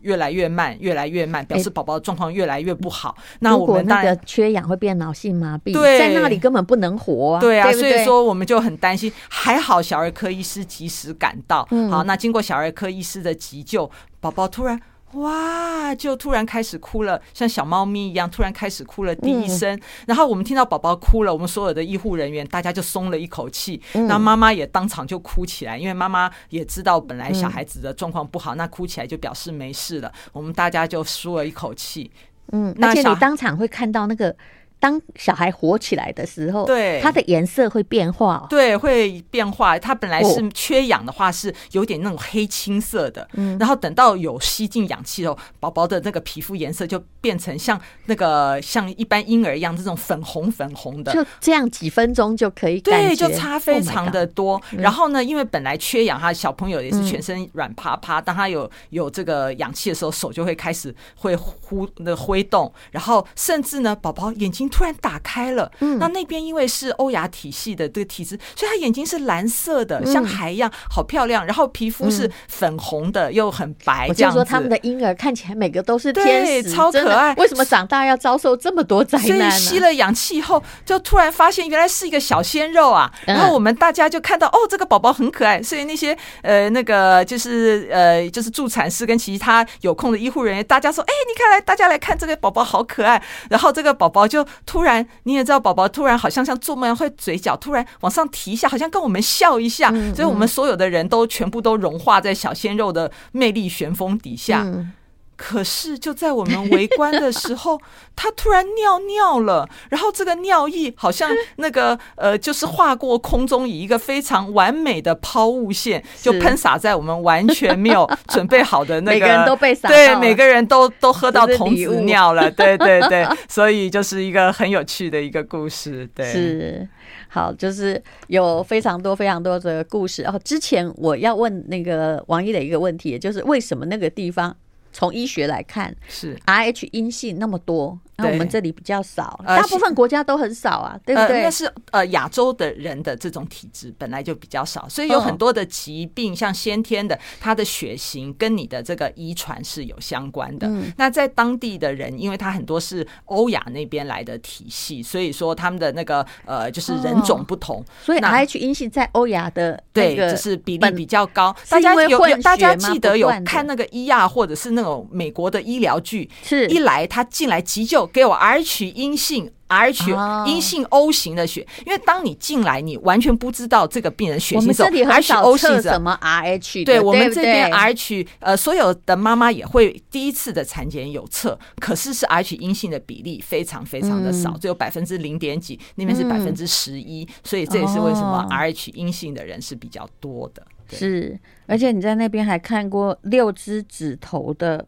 [0.00, 3.16] 越来越慢，越来越慢，表示宝宝的状况越来越不好。
[3.40, 7.40] 那我们那个缺氧会变脑性麻痹，对，在那里根本不能活啊。
[7.40, 9.12] 对啊，所以说我们就很担心。
[9.28, 14.80] 还好小儿科医师及时赶到，好，那经过小儿科医师的急救，宝宝突然。
[15.14, 15.94] 哇！
[15.94, 19.74] 就突然开始哭了，像小猫咪一样，突然开始哭了第一声。
[19.74, 23.80] 嗯、然后我们听到宝宝哭了，我们所有的医护人员大家就松了一口气。
[23.92, 30.12] 那妈妈也当场就哭起来，因为妈妈也知道本来小孩子的状况不好，嗯、那哭起来就表示没事了。
[30.32, 32.10] 我们大家就舒了一口气。
[32.52, 34.34] 嗯，而且你当场会看到那个。
[34.80, 39.78] 当小孩活起来的时候，对，它的颜色会变化，对，会变化。
[39.78, 54.58] 它本来是缺氧的话，是有点那种黑青色的，嗯，然后等到有吸进氧气后，宝宝的那个皮肤颜色就变成像那个像一般婴儿一样这种粉红粉红的，就这样几分钟就可以，对，就差非常的多。
[54.78, 64.69] 然后呢，因为本来缺氧，他小朋友也是全身软趴趴，当他有有这个氧气的时候，手就会开始会呼的挥动，然后甚至呢，宝宝眼睛。
[64.70, 71.44] 突然打开了，嗯，那那边因为是欧亚体系的这个体质，所以他眼睛是蓝色的，像海一样，好漂亮。
[71.44, 74.08] 然后皮肤是粉红的，又很白。
[74.10, 77.34] 这样说他们的婴儿看起来每个都是天使，超可爱。
[77.34, 79.26] 为什么长大要遭受这么多灾难？
[79.26, 83.10] 所以吸了氧气以后，就突然发现原来是一个小鲜肉啊！
[83.26, 85.62] 然后我们大家就看到，哦，这个宝宝很可爱。
[85.62, 93.22] 所以那些呃那个就是呃就是助产师跟其他有空的医护人员，大家说，哎，你看来大家来看这个宝宝好可爱。
[93.48, 94.46] 然后这个宝宝就。
[94.66, 104.62] 突然，你也知道，宝宝突然好像像做梦一样，会嘴角突然往上提一下，好像跟我们笑一下，所以我们所有的人都全部都融化在小鲜肉的魅力旋风底下。
[104.64, 104.92] 嗯
[105.42, 107.80] 可是就在我们围观的时候，
[108.14, 126.88] 他突然尿尿了，然后这个尿意好像那个呃，就是划过空中，以一个非常完美的抛物线，就喷洒在我们完全没有准备好的那个，每个人都被洒，对，每个人都都喝到童子尿了，对对对，所以就是一个很有趣的一个故事，对，是。
[127.28, 130.20] 好，就是有非常多非常多的故事。
[130.20, 134.54] 然后之前我要问那个王一的一个问题，就是为什么那个地方？
[134.92, 137.98] 从医学来看，是 Rh 阴性那么多。
[138.22, 141.42] 那我们这里比较少，大部分国家都很少啊，对不对？
[141.42, 150.70] 那是呃亚洲的人的这种体质本来就比较少，所以有很多的疾病，像先天的，他的血型跟你的这个遗传是有相关的。
[150.98, 161.56] 那在当地的人，因为他很多是欧亚那边来的体系，所以说他们的那个呃就是人种不同，所以 Rh 阴性在欧亚的对就是比例比较高。
[161.70, 166.66] 大家有大家记得有看那个伊亚或者是那种美国的医疗剧，是。
[166.68, 168.06] 一来他进来急救。
[168.06, 190.66] 给我 Rh 阴性，Rh 阴性 O 型的血，因为当你进来，你完全不知道这个病人血型是 Rh O 型什么 Rh，对我们这边 Rh 呃，所有的妈妈也会第一次的产检有测，可是是 Rh 阴性的比例非常非常的少，只有百分之零点几，那边是百分之十一，所以这也是为什么 Rh 阴性的人是比较多的。
[190.96, 194.86] 是，而且你在那边还看过六只指头的。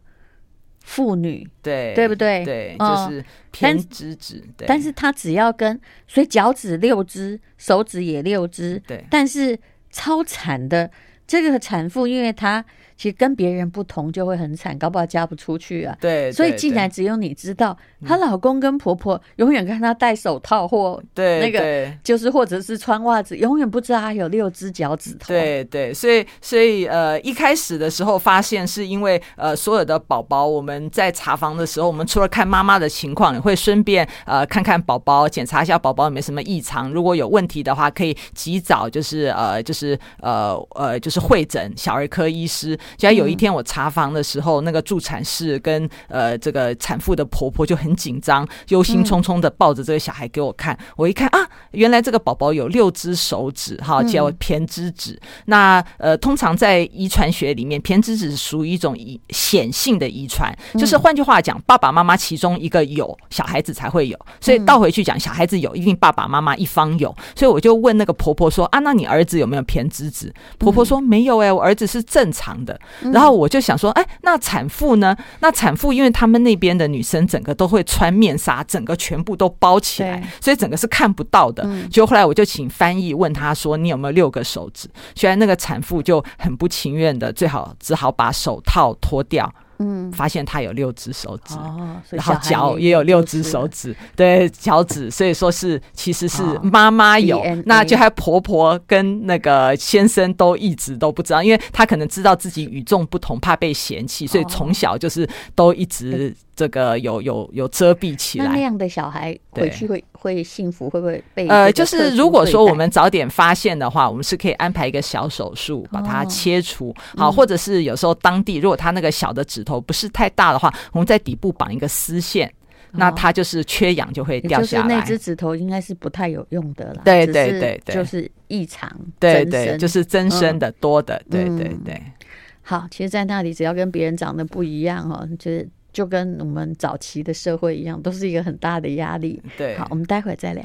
[0.85, 2.45] 妇女对对不对？
[2.45, 4.43] 对，就是偏指指。
[4.57, 8.83] 对，但是她只要跟，所以脚趾六只，手指也六只。
[8.85, 9.57] 对，但是
[9.93, 10.91] 超惨的
[11.25, 12.65] 这个产妇，因为她
[13.03, 15.97] 其实跟别人不同就会很惨，搞不好嫁不出去啊。
[16.01, 25.27] 对，所以既然只有你知道，她老公跟婆婆永远看她戴手套或对那个，就是或者是穿袜子，永远不知道她有六只脚趾头。
[25.27, 36.93] 对对，所以所以呃，一开始的时候发现是因为呃，所有的宝宝我们在查房的时候，我们除了看妈妈的情况，也会顺便呃看看宝宝，检查一下宝宝有没有什么异常。
[36.93, 42.79] 如果有问题的话，可以及早就是呃就是呃呃就是会诊小儿科医师。
[42.97, 50.75] 就在有一天我查房的时候，嗯、那个助产士跟呃这个产妇的婆婆就很紧张，忧心忡忡的抱着这个小孩给我看。
[50.75, 51.39] 嗯、我一看啊，
[51.73, 55.13] 原来这个宝宝有六只手指，哈，叫胼胝指。
[55.13, 64.19] 嗯、那呃，通常在遗传学里面，胼胝指是属于一种遗显性的遗传，就是换句话讲，爸爸妈妈其中一个有，小孩子才会有。
[64.41, 67.15] 所以倒回去讲，小孩子有一定爸爸妈妈一方有。
[67.35, 70.33] 所以我就问那个婆婆说啊，那你儿子有没有胼胝指？
[70.59, 72.72] 婆婆说没有哎、欸，我儿子是正常的。
[73.13, 75.17] 然后我就想说，哎，那产妇呢？
[75.41, 81.67] 那产妇，因为他们那边的女生整个都会穿面纱，整个全部都包起来，所以整个是看不到的。
[81.91, 89.53] 就后来我就请翻译问他说：“你有没有六个手指？”虽然那个产妇就很不情愿的，最好只好把手套脱掉。
[89.83, 93.43] 嗯，发现他有六只手指，哦、然后脚也有六只。
[93.43, 106.35] 手指，对，脚趾，所以说是其实是妈妈有，哦、那就还婆婆跟那个先生都一直都不知道，因为他可能知道自己与众不同，怕被嫌弃，所以从小就是都一直。
[106.63, 122.49] 这个有有有遮蔽起来，那那样的小孩回去会会幸福，会不会被呃，就是如果说我们早点发现的话，我们是可以安排一个小手术把它切除，好，或者是有时候当地如果他那个小的指头不是太大的话，我们在底部绑一个丝线，
[122.93, 124.83] 那它就是缺氧就会掉下来。
[124.85, 132.01] 就是那只指头应该是不太有用的了，对对对对，就是异常，对对，就是增生的多的，对对对。
[132.63, 135.69] 好，其实，在那里只要跟别人长得不一样哦，就是。
[135.93, 139.43] 就跟我们早期的社会一样，都是一个很大的压力。
[139.59, 140.65] 对，好，我们待会儿再聊。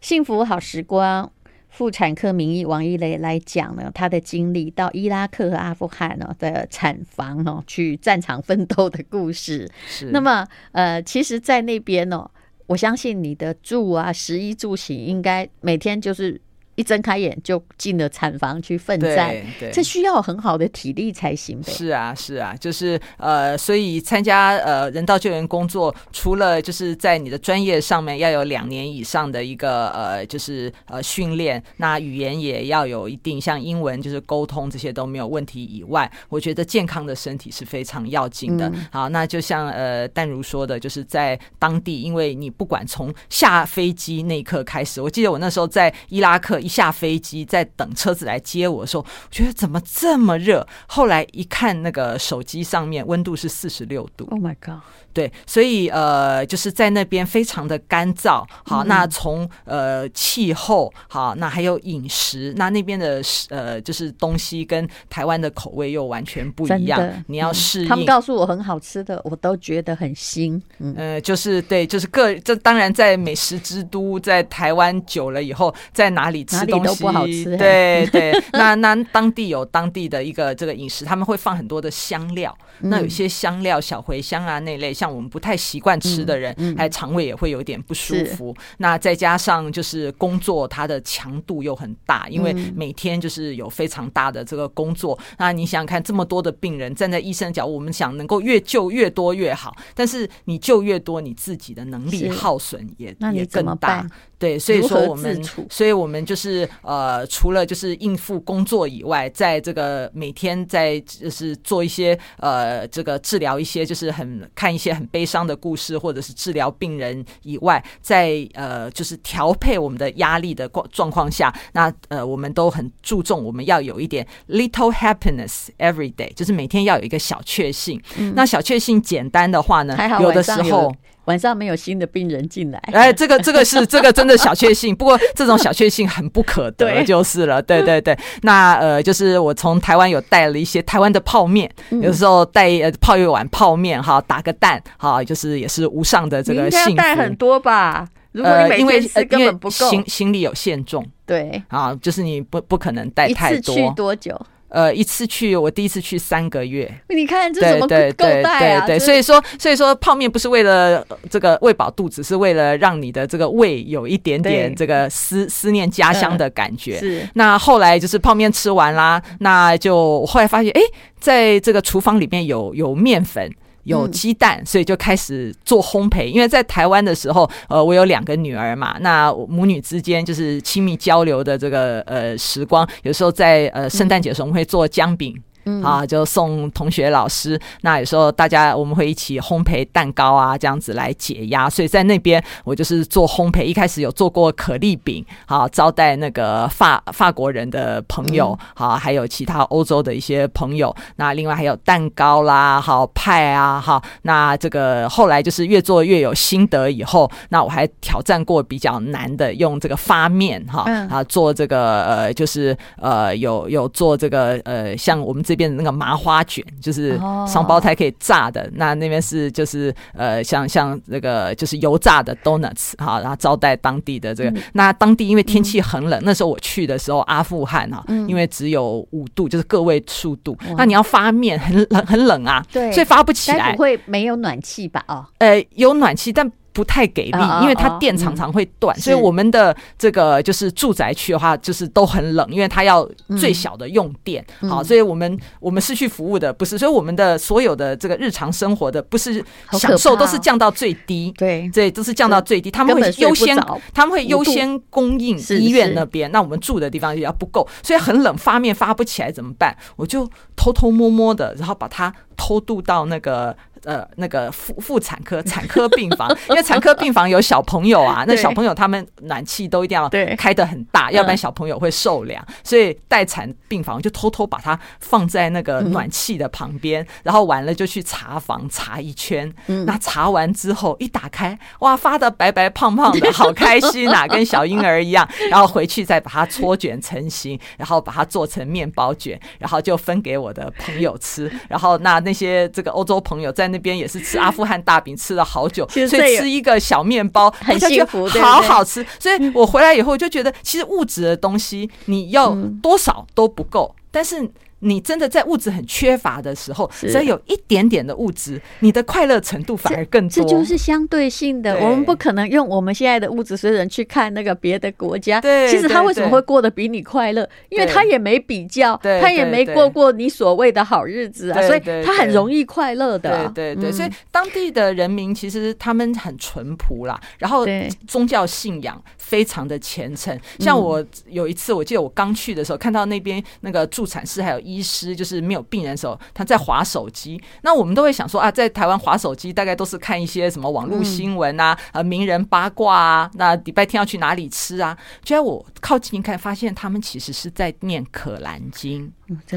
[0.00, 1.32] 幸福好时光，
[1.70, 9.68] 妇产科名医王一雷来讲呢，他的经历到伊拉克和阿富汗呢的产房哦，去战场奋斗的故事。
[9.86, 10.10] 是。
[10.10, 12.30] 那么，呃，其实，在那边哦，
[12.66, 16.40] 我相信你的住啊，食衣住行，应该每天就是。
[16.76, 19.34] 一睁开眼就进了产房去奋战，
[19.72, 21.72] 这需要很好的体力才行呗。
[21.72, 38.68] 是啊，是啊，就是呃，所以参加呃人道救援工作，除了就是在你的专业上面要有两年以上的一个呃，就是呃训练，那语言也要有一定，像英文就是沟通这些都没有问题以外，我觉得健康的身体是非常要紧的。
[38.68, 46.60] 嗯、好，那就像呃淡如说的，就是在当地，因为你不管从下飞机那一刻开始，我记得我那时候在伊拉克。
[46.66, 50.66] 一下飞机，在等车子来接我的时候，我觉得怎么这么热？
[50.88, 54.26] 后来一看那个手机上面温度是四十六度。
[54.32, 54.82] Oh my god！
[55.16, 58.44] 对，所以呃，就是在那边非常的干燥。
[58.66, 67.00] 好，嗯、那从呃气候好，那还有饮食，那那边的呃就是东西跟台湾的口味又完全不一样。
[67.00, 67.88] 的你要适应、嗯。
[67.88, 70.62] 他们告诉我很好吃的，我都觉得很新。
[70.80, 77.56] 嗯，呃、就是对，就是各这当然在美食之都，在台湾久了以后，在哪里吃东西都不好吃。
[77.56, 82.54] 对对， 那那当地有当地的一个这个饮食，他们会放很多的香料。
[82.80, 88.54] 嗯、那有些香料，小茴香啊那类，像我们不太习惯吃的人，嗯嗯、还肠胃也会有点不舒服。
[88.78, 95.18] 那再加上就是工作，它的强度又很大，因为每天就是有非常大的这个工作。
[95.20, 104.06] 嗯、那你想想看，这么多的病人站在医生的角度，我们想能够越救越多越好，但是你救越多，你自己的能力耗损也也更大。
[104.38, 128.02] 对，所以说我们，所以我们就是呃，除了就是应付工作以外，在这个每天在就是做一些呃，这个治疗一些就是很看一些很悲伤的故事，或者是治疗病人以外，在呃就是调配我们的压力的状状况下，那呃我们都很注重我们要有一点 little happiness every day，就是每天要有一个小确幸。
[128.16, 130.94] 嗯、那小确幸简单的话呢，有的时候。
[131.26, 138.16] 晚上没有新的病人进来，哎，这个这个是 这个真的小确幸，不过这种小确幸很不可得， 就是了，对对对。
[138.42, 146.96] 那呃，就是我从台湾有带了一些台湾的泡面，嗯、有时候带呃泡一碗泡面哈，打个蛋哈，就是也是无上的这个幸福。
[146.96, 148.08] 带很多吧？
[148.32, 153.56] 如果你每天吃根本不够，行行李有限重，对，啊，就是你不不可能带太多。
[153.56, 154.38] 一次去多久？
[154.68, 156.92] 呃，一次去，我第一次去三个月。
[157.08, 158.86] 你看这怎么够带啊？
[158.86, 166.98] 对，所以说，所以说泡面不是为了这个喂饱肚子，是为了让你的这个胃有一点点这个思思念家乡的感觉。
[166.98, 167.28] 是。
[167.34, 170.80] 那后来就是泡面吃完啦，那就后来发现，哎，
[171.20, 173.50] 在这个厨房里面有有面粉。
[173.86, 176.26] 有鸡蛋，所以就开始做烘焙。
[176.26, 185.34] 因为在台湾的时候，呃，我有两个女儿嘛，那母女之间就是亲密交流的这个呃时光，有时候在呃圣诞节的时候我们会做姜饼。
[185.66, 187.60] 嗯，啊，就送同学、老师。
[187.80, 191.68] 那有时候大家我们会一起烘焙蛋糕啊，这样子来解压。
[191.68, 200.94] 所以在那边我就是做烘焙，一开始有做过可丽饼，好招待那个法法国人的朋友，好还有其他欧洲的一些朋友。
[201.16, 206.88] 那另外还有蛋糕啦，好派啊，好那这个后来就是越做越有心得。
[206.88, 215.55] 以后那我还挑战过比较难的，用这个发面哈啊做这个呃就是呃有有做这个呃像我们这。
[215.56, 217.16] 变成那个麻花卷，就是
[217.48, 218.60] 双胞胎可以炸的。
[218.62, 218.70] Oh.
[218.74, 224.50] 那那边是就是呃，像像那个就是油炸的 donuts 哈，然后招待当地的这个。
[224.50, 230.56] 嗯、那当地因为天气很冷，嗯、那时候我去的时候，阿富汗哈，嗯、因为只有五度，就是个位数度。
[230.68, 233.72] 嗯、那你要发面，很冷很冷啊，对，所以发不起来。
[233.72, 235.02] 不会没有暖气吧？
[235.08, 236.50] 哦，呃，有暖气，但。
[236.76, 243.08] 不太给力，因为它电常常会断，所以我们的这个就是住宅区的话，就是都很冷，因为它要
[243.40, 244.44] 最小的用电。
[244.68, 251.32] 好，所以我们我们是去服务的，不是，所以我们的所有的这个日常生活的不是享受，都是降到最低。
[251.38, 252.70] 对，对，都是降到最低。
[252.70, 253.56] 他们会优先，
[253.94, 259.74] 他们会优先供应医院那边，那我们住的地方也要不够，所以很冷，发面发不起来怎么办？
[259.96, 263.56] 我就偷偷摸摸的，然后把它偷渡到那个。
[263.86, 272.44] 呃，那个妇妇产科产科病房， 因为产科病房有小朋友啊，那小朋友他们暖气都一定要开的很大，要不然小朋友会受凉。
[272.64, 279.54] 所以待产病房就偷偷把它放在那个暖气的旁边，然后完了就去查房查一圈。
[279.68, 285.28] 嗯那查完之后一打开，哇，发的白白胖胖的，好开心啊， 跟小婴儿一样。
[285.48, 291.48] 然后回去再把它搓卷成型，然后把它做成面包卷，然后就分给我的朋友吃。
[291.68, 293.75] 然后那那些这个欧洲朋友在那。
[293.76, 299.04] 那边也是吃阿富汗大饼，吃了好久，所以吃一个小面包很幸福，好好吃。
[299.18, 304.50] 所以我回来以后就觉得，其实物质的东西你要多少都不够，但是。
[304.86, 310.30] 你真的在物质很缺乏的时候，只要有一点点的物质，你的快乐程度反而更多。
[310.30, 315.40] 这就是相对性的，我们不可能用我们现在的物质水准去看那个别的国家。
[315.40, 317.48] 对，其实他为什么会过得比你快乐？
[317.68, 323.50] 因为他也没比较，他也没过过你所谓的好日子啊，所以他很容易快乐的。
[323.54, 327.66] 对对对，所以当地的人民其实他们很淳朴啦，然后
[328.06, 330.38] 宗教信仰非常的虔诚。
[330.58, 334.60] 像我有一次，我记得我刚去的时候，看到那边那个助产士还有。
[334.66, 337.40] 医师就是没有病人的时候，他在划手机。
[337.62, 343.30] 那我们都会想说啊，在台湾划手机，大概都是看一些什么网络新闻啊，呃，名人八卦啊。
[343.34, 344.96] 那礼拜天要去哪里吃啊？
[345.22, 349.12] 就在我靠近一看，发现他们其实是在念可兰经。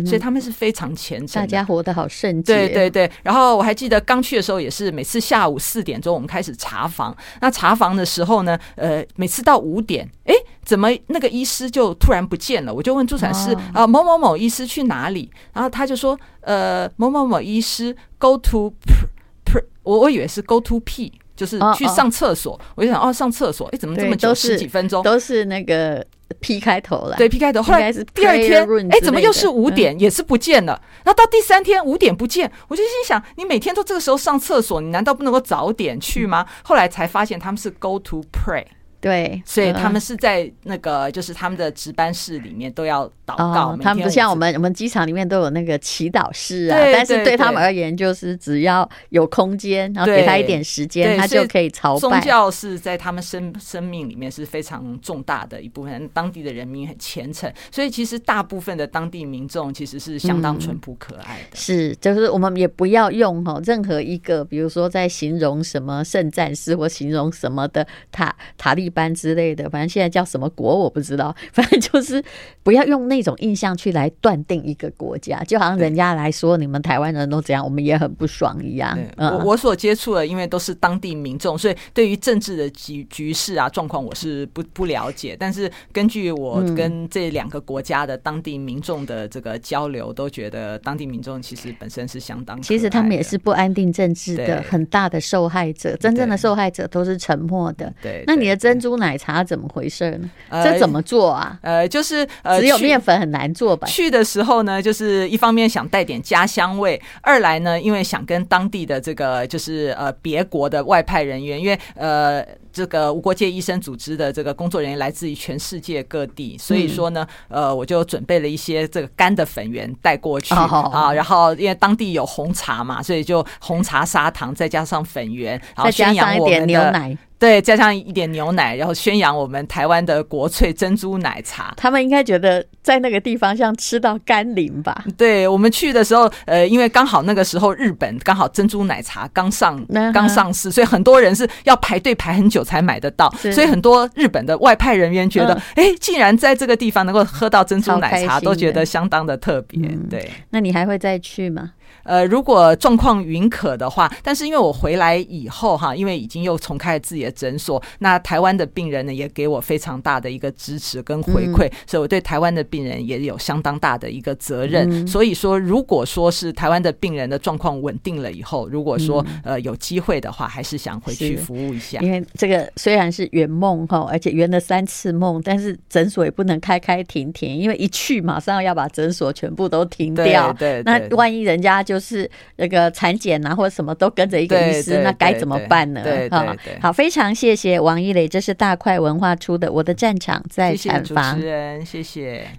[0.05, 2.53] 所以他们是非常虔诚，大家活得好圣洁。
[2.53, 7.15] 对对对，然后我还记得刚去的时候也是，每次下午四点钟我们开始查房。
[7.39, 12.73] 那查房的时候呢，呃，每次到五点，哎，怎么那个医师就突然不见了？
[12.73, 15.29] 我就问助产师啊，某某某医师去哪里？
[15.53, 18.73] 然后他就说，呃，某某某医师 go to
[19.45, 22.59] pr，我我以为是 go to p，就是去上厕所。
[22.75, 24.33] 我就想，哦，上厕所，哎，怎么这么久？
[24.33, 26.03] 十几分钟都是那个。
[26.39, 27.61] P 开头了，对 P 开头。
[27.61, 30.81] 后来是第二天，哎，怎么又是五点，也是不见了？
[31.03, 36.45] 然后到第三天五点不见，我就心想，你每天都这个时候上厕所，你难道不能够早点去吗？
[36.63, 38.65] 后来才发现他们是 Go to pray。
[39.01, 43.77] 对，所以他们是在那个，就是他们的值班室里面都要祷告。
[43.81, 46.77] 他们不像我们，我们机场里面都有那个祈祷室啊。
[46.77, 51.99] 但是对他们而言，就是只要有空间，然后给他一点时间，他就可以朝拜。
[51.99, 56.09] 宗教是在他们生生命里面是非常重大的一部分。
[56.13, 61.55] 当地的人民很虔诚，所以其实大部分的当地民众其实是相当淳朴可爱的。
[61.55, 72.23] 是，就是我们也不要用哈任何一个，比如说在形容什么圣战士或形容什么的塔塔利班之类的，反正现在叫什么国我不知道， 反正就是
[72.63, 78.97] 不要用那种印象去来断定一个国家，就好像人家来说你们台湾人都这样，我们也很不爽一样。
[79.17, 85.37] 我我所接触的，因为都是当地民众，所以对于政治的局局势啊状况，我是不不了解。
[85.39, 97.93] 但是根据我跟这两个国家的当地民众的这个交流，都觉得当地民众其实本身是相当，其实他们也是不安定政治的很大的受害者，真正的受害者都是沉默的。
[98.01, 98.78] 对，那你的真。
[98.79, 100.29] 珍珠奶茶怎么回事呢？
[100.63, 101.57] 这怎么做啊？
[101.61, 103.85] 呃，就是呃，只有面粉很难做吧？
[103.87, 112.45] 去的时候呢，就是一方面想带点家乡味，二来呢，因为想跟当地的这个就是呃别国的外派人员，因为呃。
[112.71, 127.17] 这个无国界医生组织的这个工作人员来自于全世界各地，所以说呢，呃，我就准备了一些这个干的粉圆带过去啊，然后因为当地有红茶嘛，所以就红茶砂糖再加上粉圆，然后宣扬我们的牛奶。
[127.39, 131.73] 对，加上一点牛奶，然后宣扬我们台湾的国粹珍珠奶茶。
[131.77, 135.05] 他们应该觉得在那个地方像吃到甘霖吧？
[135.17, 139.81] 对，我们去的时候，呃，因为刚好那个时候日本刚好珍珠奶茶刚上
[140.13, 143.29] 刚上市，所以很多人是要排队排很久才买得到。
[143.53, 149.79] 所以很多日本的外派人员觉得，哎、嗯，竟然在这个地方能够喝到珍珠奶茶，都觉得相当的特别。
[150.09, 151.71] 对、嗯，那你还会再去吗？
[152.03, 164.89] 呃，如果状况允可的话，但是因为我回来以后哈，因为已经又重开了自己的诊所，那台湾的病人呢也给我非常大的一个支持跟回馈，嗯、所以我对台湾的病人也有相当大的一个责任。
[164.89, 171.99] 嗯、所以说，如果说是台湾的病人的状况稳定了以后，如果说呃有机会的话，还是想回去服务一下。
[172.01, 180.51] 因为这个虽然是圆梦哈，而且圆了三次梦，但是诊所也不能开开停停，因为一去马上要把诊所全部都停掉。
[180.53, 186.03] 对，对，对，那万一人家就是那个产检啊，或者什么都跟着一个医师，那该怎么办呢？
[186.03, 191.33] 对对对，好，非常谢谢王一磊，这是大块文化出的《我的战场在产房》。
[191.35, 192.49] 主持人，谢谢。